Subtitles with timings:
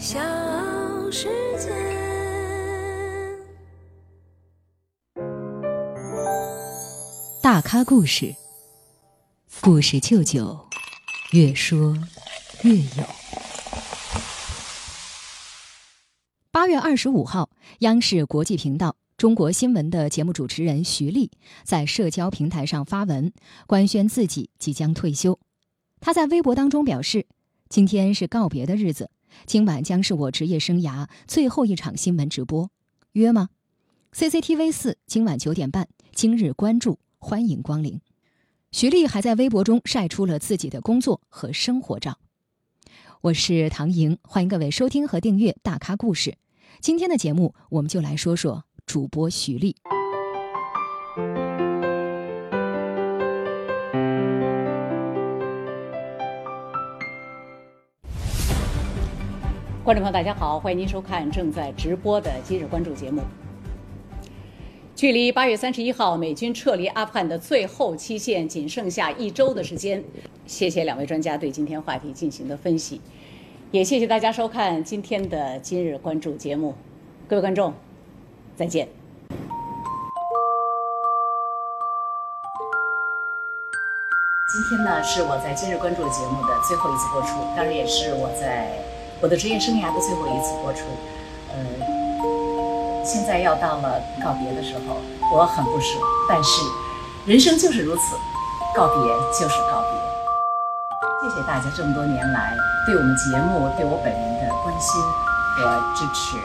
[0.00, 0.18] 小
[1.10, 1.68] 世界。
[7.42, 8.34] 大咖故事，
[9.60, 10.58] 故事舅舅，
[11.32, 11.94] 越说
[12.62, 13.04] 越有。
[16.50, 21.30] 八月二十五号，央视国际频道《中国新闻》的节目主持人徐丽
[21.62, 23.34] 在社交平台上发文，
[23.66, 25.38] 官宣自己即将退休。
[26.00, 27.26] 他在微博当中表示
[27.68, 29.10] ：“今天是告别的日子，
[29.46, 32.70] 今晚将是我职业生涯最后一场新闻直播，
[33.12, 33.50] 约吗
[34.12, 38.00] ？CCTV 四今晚九点半，今日关注。”欢迎光临。
[38.72, 42.18] 徐丽还在微博中晒出了自己的工作和生活照。
[43.20, 46.30] 我是唐莹，欢迎各位收听和订阅《大咖故事》。
[46.80, 49.76] 今天的节目，我们就来说说主播徐丽。
[59.90, 63.20] 观众朋友，大家好，欢迎您收看正在直播的《今日关注》节目。
[64.94, 70.04] 距离八月三十一号美军撤离阿富汗的最后期限仅剩下一周的时间，
[70.46, 73.00] 谢谢两位专家对今天话题进行的分析，
[73.72, 76.76] 也谢谢大家收看今天的今日关注节目，
[77.26, 77.74] 各位观众，
[78.54, 78.86] 再见。
[84.52, 88.68] 今天呢是我在今日关注节目的最后一次播出，当然也是我在
[89.20, 90.84] 我的职业生涯的最后一次播出，
[91.52, 91.56] 呃。
[93.02, 94.96] 现在要到了告别的时候，
[95.34, 96.62] 我很不舍，但是
[97.26, 98.14] 人生就是如此，
[98.76, 98.96] 告别
[99.32, 99.90] 就是告别。
[101.22, 102.54] 谢谢大家这么多年来
[102.86, 105.02] 对我们节目、对我本人的关心
[105.56, 106.36] 和支持，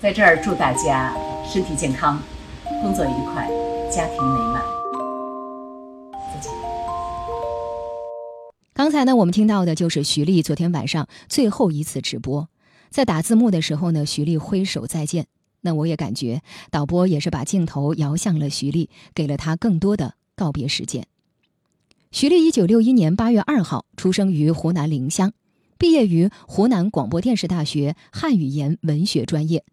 [0.00, 1.12] 在这儿祝大家
[1.44, 2.18] 身体健康，
[2.82, 3.46] 工作愉快，
[3.90, 4.75] 家庭美满。
[8.96, 12.48] 才呢，我们听到的就是徐丽昨天晚上最后一次直播。
[12.88, 15.26] 在打字幕的时候呢，徐丽挥手再见。
[15.60, 21.06] 那我也感觉导播也是把镜头摇向了徐丽，给了她更多的告别时间。
[22.10, 25.32] 徐丽一九六一年八月二号出生于湖南临湘，
[25.76, 29.64] 毕业于湖南广播电视大学汉语言文学专业。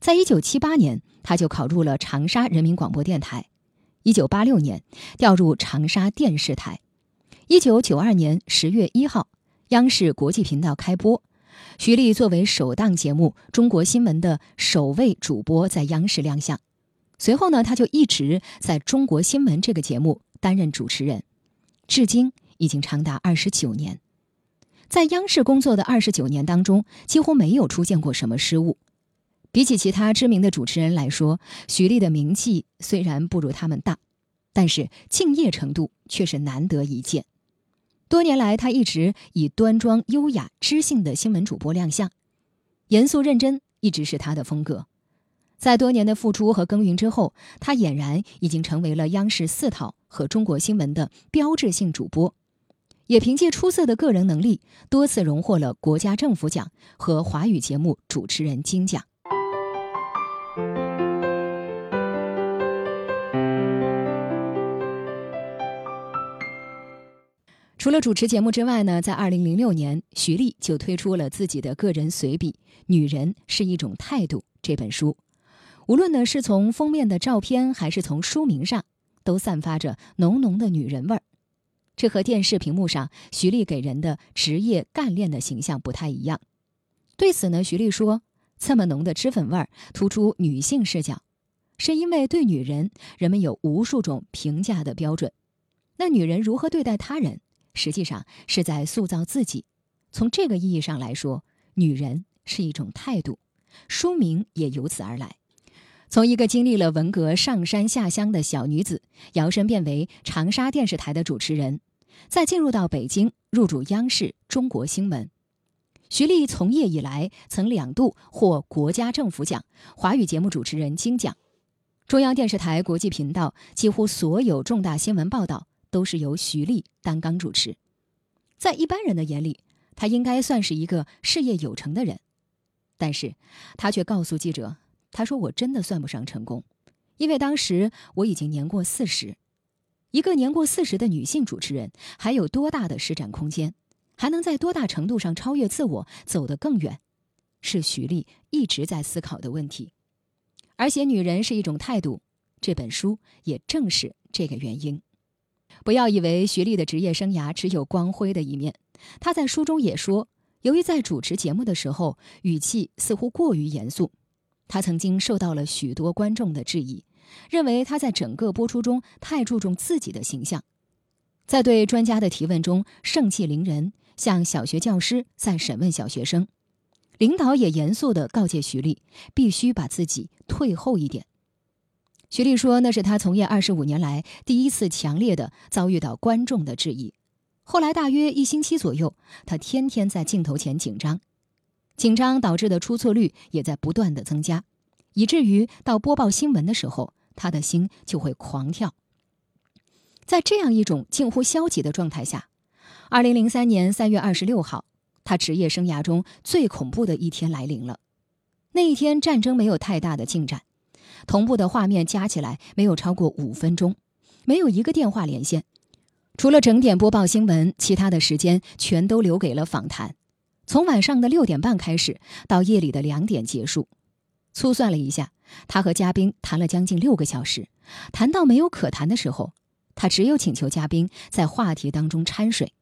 [0.00, 3.46] 在一九七八年，他就考入了长沙人民广播电台。
[4.04, 4.82] 一九八六年
[5.18, 6.80] 调入长沙电视台。
[7.46, 9.28] 一九九二年十月一号，
[9.68, 11.22] 央视国际频道开播。
[11.78, 16.58] 徐丽作为首档节目《中国新闻》的首位主播在央视亮相，
[17.18, 21.22] 随后呢，他就一直在中国新闻这个节目担任主持人，
[21.86, 24.00] 至今已经长达二十九年。
[24.88, 28.78] 在央视工作的二十九年当中，几乎没有出现过什么失误。
[29.52, 31.38] 比起其他知名的主持人来说，
[31.68, 33.98] 徐丽的名气虽然不如他们大，
[34.54, 37.26] 但是敬业程度却是难得一见。
[38.14, 42.12] 多年来，他一直以端庄、优雅、知性的新闻主播亮相，
[42.86, 44.86] 严肃认真一直是他的风格。
[45.58, 52.32] 在多年的付出和耕耘之后，他俨然已经成为了央视四套和中国新闻的标志性主播，
[53.08, 59.02] 也凭借出色的个人能力，多次荣获了国家政府奖和华语节目主持人金奖。
[67.84, 72.52] 除了主持节目之外呢，在二零零六年，徐丽就推出了自己的个人随笔
[72.86, 75.18] 《女人是一种态度》这本书。
[75.86, 78.86] 无论呢是从封面的照片，还是从书名上，
[79.22, 81.20] 都散发着浓浓的女人味儿。
[81.94, 86.40] 这和电视屏幕上徐丽给人的职业干练的形象不太一样。
[87.18, 88.22] 对此呢，徐丽说
[88.58, 91.20] ：“这么浓的脂粉味儿，突出女性视角，
[91.76, 95.32] 是因为对女人，人们有无数种评价的标准。
[95.98, 97.40] 那女人如何对待他人？”
[97.74, 99.64] 实际上是在塑造自己。
[100.10, 103.38] 从这个意义上来说，女人是一种态度，
[103.88, 105.36] 书名也由此而来。
[106.08, 109.02] 从一个经历了文革上山下乡的小女子，
[109.32, 111.80] 摇身变为长沙电视台的主持人，
[112.28, 115.28] 再进入到北京，入主央视中国新闻。
[116.10, 119.64] 徐丽从业以来，曾两度获国家政府奖、
[119.96, 121.36] 华语节目主持人金奖。
[122.06, 125.66] 中央电视台国际频道几乎所有重大新闻报道。
[125.94, 127.76] 都是由徐丽担纲主持，
[128.58, 129.60] 在一般人的眼里，
[129.94, 132.18] 他应该算是一个事业有成的人，
[132.96, 133.36] 但是
[133.76, 134.76] 他却告诉记者
[135.14, 136.64] ：“他说我真的算不上成功，
[137.16, 139.36] 因为当时我已经年过四十。
[140.10, 143.72] 一个年过四十的女性主持人，还有多大的施展空间，
[144.16, 146.98] 还能在多大程度上超越自我，走得更远，
[147.60, 149.92] 是徐丽一直在思考的问题。
[150.74, 152.20] 而写女人是一种态度，
[152.60, 155.00] 这本书也正是这个原因。”
[155.84, 158.74] 不要以为徐丽的职业生涯只有光辉的一面，
[159.20, 160.26] 她在书中也说，
[160.62, 164.10] 由于在主持节目的时候语气似乎过于严肃，
[164.66, 167.04] 他曾经受到了许多观众的质疑，
[167.50, 170.64] 认为他在整个播出中太注重自己的形象，
[171.46, 176.48] 在对专家的提问中盛气凌人，像小学教师在审问小学生。
[177.18, 179.02] 领导也严肃地告诫徐丽，
[179.34, 181.26] 必须把自己退后一点。
[182.34, 187.14] 徐丽说：“那是他从业二十五年来第一次强烈的遭遇到观众的质疑。
[187.62, 189.14] 后来大约一星期左右，
[189.46, 191.20] 他天天在镜头前紧张，
[191.96, 194.64] 紧张导致的出错率也在不断的增加，
[195.12, 198.94] 以至于到播报新闻的时候，他的心就会狂跳。
[200.24, 202.48] 在这样一种近乎消极的状态下，
[203.10, 204.84] 二零零三年三月二十六号，
[205.22, 208.00] 他职业生涯中最恐怖的一天来临了。
[208.72, 210.62] 那一天，战争没有太大的进展。”
[211.26, 213.94] 同步的画面加起来没有超过五分钟，
[214.44, 215.64] 没有一个电话连线，
[216.36, 220.14] 除了整点播报新闻，其他的时间全都留给了访谈。
[220.66, 222.18] 从晚上的六点半开始，
[222.48, 223.88] 到夜里的两点结束。
[224.52, 225.30] 粗算了一下，
[225.68, 227.68] 他和嘉宾谈了将近六个小时。
[228.12, 229.52] 谈到没有可谈的时候，
[229.94, 232.72] 他只有请求嘉宾在话题当中掺水。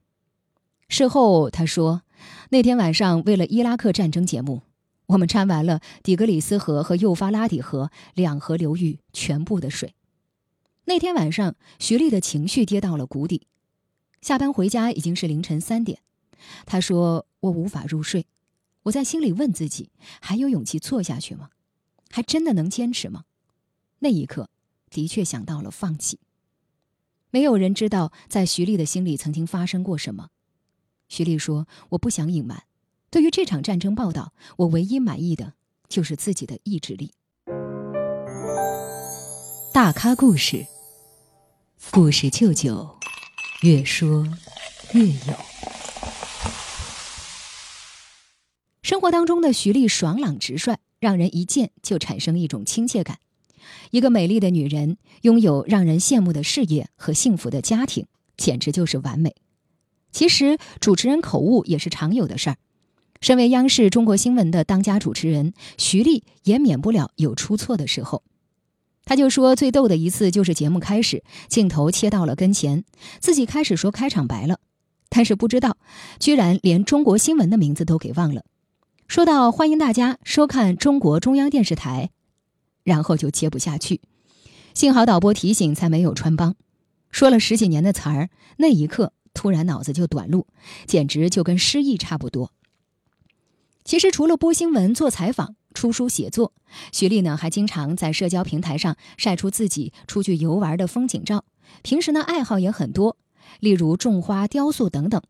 [0.89, 2.03] 事后他说，
[2.51, 4.63] 那天晚上为了伊拉克战争节目。
[5.13, 9.95] 我们掺完了底格里斯河和幼发拉底河两河流域全部的水。
[10.85, 13.47] 那天晚上，徐丽的情绪跌到了谷底。
[14.23, 16.01] 下班回家已经是凌晨三点，
[16.65, 18.27] 她说：“我无法入睡。”
[18.85, 21.51] 我在心里问自己：还有勇气做下去吗？
[22.11, 23.25] 还真的能坚持吗？
[23.99, 24.49] 那一刻，
[24.89, 26.21] 的确想到了放弃。
[27.31, 30.31] 没有人知道在徐丽的心里曾经发生过什么。
[31.09, 32.65] 徐丽说：“我不想隐瞒。”
[33.13, 35.53] 对于这场战争报道，我唯一满意的
[35.87, 37.13] 就是自己的意志力。
[39.71, 40.67] 大咖故事，
[41.91, 42.97] 故事舅舅，
[43.65, 44.27] 越说
[44.95, 45.37] 越有。
[48.83, 53.19] 生活当中的徐丽爽朗直率，让人一见就产生一种亲切感。
[53.91, 58.07] 一个美丽的女人，拥有让人羡慕的事业和幸福的家庭，
[58.39, 59.37] 简直就是完美。
[60.13, 62.57] 其实，主持人口误也是常有的事儿。
[63.23, 68.25] 身为央视中国新闻的当家主持人，徐丽也免不了有出错的时候。
[69.05, 72.85] 他就说，最逗的一次就是节目开始，镜头切到了跟前，
[73.21, 74.59] 自己开始说开场白了，
[75.09, 75.77] 但是不知道，
[76.19, 78.43] 居然连中国新闻的名字都给忘了。
[79.07, 82.11] 说到欢迎大家收看中国中央电视台，
[82.83, 84.01] 然后就接不下去。
[84.75, 86.57] 幸好导播提醒，才没有穿帮。
[87.13, 90.49] 说了十几年的词儿，那一刻突然脑子就短路，
[90.87, 92.51] 简直就跟失忆差不多。
[93.85, 96.53] 其实除了播新闻、做采访、出书写作，
[96.93, 101.45] 徐丽呢还经常在社交平台上晒出自己出去游玩的风景照。
[101.83, 103.17] 平时呢爱好也很多，
[103.61, 105.21] 例如种花、雕塑等等。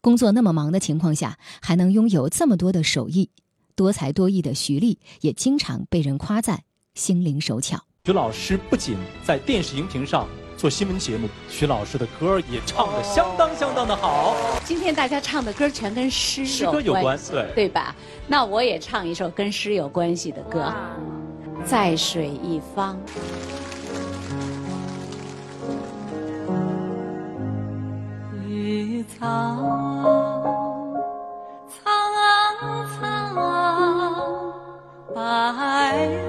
[0.00, 3.30] 工作那么忙的情况下，还能拥有这么多的手艺，
[3.74, 6.62] 多才多艺的徐丽也经常被人夸赞
[6.94, 7.84] 心灵手巧。
[8.06, 10.26] 徐老师不仅在电视荧屏上。
[10.60, 14.36] 做新闻节目，徐老师的歌也唱得相当相当的好。
[14.62, 17.96] 今天大家唱的歌全跟诗诗歌有关，对对吧？
[18.26, 20.70] 那我也唱一首跟诗有关系的歌，
[21.64, 22.94] 《在水一方》。
[28.46, 29.16] 绿草
[31.70, 31.82] 苍
[33.00, 33.34] 苍，
[35.14, 36.20] 白。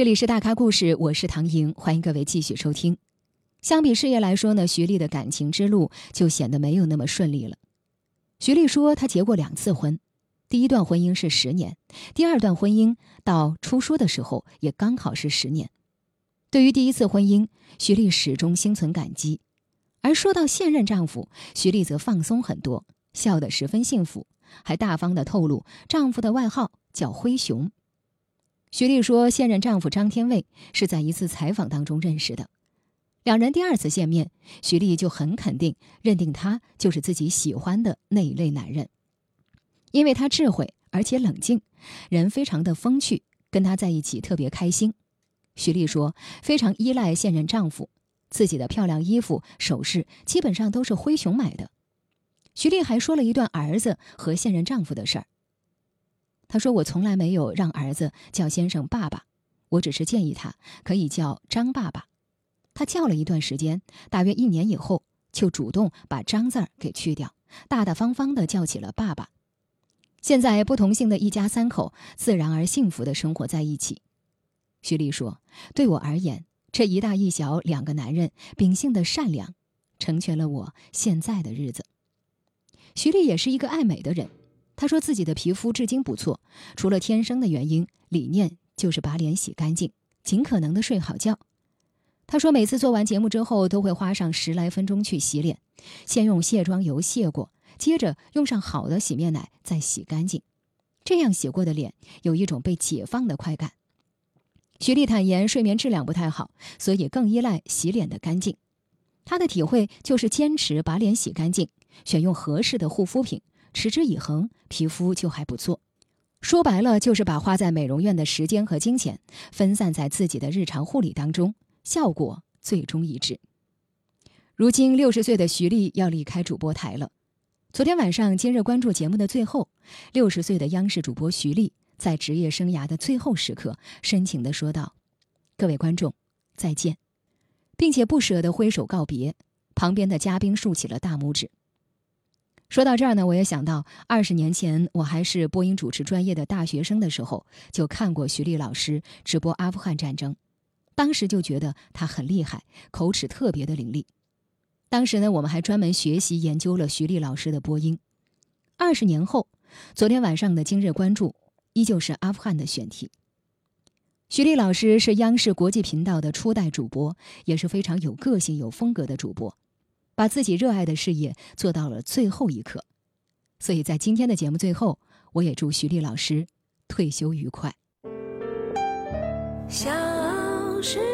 [0.00, 2.96] 这里是大咖故事，我是唐莹，欢迎各位继续收听。
[3.60, 7.58] 相比事业来说呢，徐丽的感情之路就显得没有那么顺利了。
[8.38, 10.00] 徐丽说，她结过两次婚，
[10.48, 11.76] 第一段婚姻是十年，
[12.14, 15.68] 第二段婚姻到出书的时候也刚好是十年。
[16.50, 19.40] 对于第一次婚姻，徐丽始终心存感激；
[20.00, 24.26] 而说到现任丈夫，徐丽则放松很多，笑得十分幸福，
[24.64, 27.70] 还大方地透露丈夫的外号叫“灰熊”。
[28.70, 32.48] 徐丽说，现任丈夫张天卫是在一次采访当中认识的。
[33.24, 34.30] 两人第二次见面，
[34.62, 38.88] 徐丽就很肯定认定他就是自己喜欢的那一类男人，
[39.90, 41.60] 因为他智慧而且冷静，
[42.08, 44.94] 人非常的风趣，跟他在一起特别开心。
[45.56, 47.90] 徐丽说，非常依赖现任丈夫，
[48.30, 51.70] 自己的漂亮衣服、首饰基本上都是灰熊买的。
[52.54, 55.26] 徐丽还说了一段儿子和现任丈夫的事儿。
[56.52, 59.26] 他说：“我从来没有让儿子叫先生爸爸，
[59.68, 62.08] 我只是建议他可以叫张爸爸。
[62.74, 67.36] 他叫了一段时间，大约一年以后，就主动把张字儿给去掉，
[67.68, 69.28] 大大方方的叫起了爸爸。
[70.20, 74.02] 现在不同姓的一家三口自然而幸福的生活在一起。
[74.82, 75.40] 徐丽说
[75.72, 79.54] ：“对我而言，这一大一小两个男人秉性的善良，
[80.00, 81.84] 成全了我现在的日子。”
[82.96, 84.28] 徐丽也是一个爱美的人，
[84.80, 86.40] 他说自己的皮肤至今不错，
[86.74, 89.92] 除了天生的原因，理念就是把脸洗干净，
[90.24, 91.38] 尽可能的睡好觉。
[92.26, 95.58] 他说每次做完节目之后，都会花上十来分钟去洗脸，
[96.06, 97.52] 先用卸妆油卸过。
[97.76, 100.40] 接着用上好的洗面奶，再洗干净，
[101.04, 103.72] 这样洗过的脸有一种被解放的快感。
[104.78, 108.56] 徐丽坦言，睡眠质量不太好，所以更依赖洗脸的干净。
[109.26, 111.68] 她的体会就是坚持把脸洗干净，
[112.06, 113.42] 选用合适的护肤品，
[113.72, 115.80] 持之以恒，皮肤就还不错。
[116.40, 119.20] 说白了，就是把花在美容院的时间和金钱
[119.52, 123.38] 分散在自己的日常护理当中，效果最终一致。
[124.56, 127.10] 如今六十岁的徐丽要离开主播台了。
[127.72, 129.68] 昨天晚上，今日关注节目的最后，
[130.12, 134.94] 六十岁的央视主播徐丽在职业生涯的最后时刻，深情的说道
[135.56, 136.14] ：“各位观众，
[136.56, 136.96] 再见，
[137.76, 139.34] 并且不舍得挥手告别。”
[139.76, 141.50] 旁边的嘉宾竖起了大拇指。
[142.70, 150.36] 说到这儿呢，我也想到二十年前我还是播音主持专业的大学生的时候，就看过徐丽老师直播阿富汗战争，
[150.94, 152.62] 当时就觉得他很厉害，
[152.92, 154.04] 口齿特别的伶俐。
[154.88, 157.98] 当时呢，我们还专门学习研究了徐丽老师的播音。
[158.76, 159.48] 二十年后，
[159.96, 161.34] 昨天晚上的今日关注
[161.72, 163.10] 依旧是阿富汗的选题。
[164.28, 169.56] 徐丽老师是央视国际频道的初代主播，也是非常有个性、有风格的主播，
[170.20, 172.84] 把自己热爱的事业做到了最后一刻。
[173.58, 174.98] 所以在今天的节目最后，
[175.32, 176.46] 我也祝徐丽老师
[176.88, 177.74] 退休愉快。
[179.66, 179.90] 小
[180.82, 181.09] 时。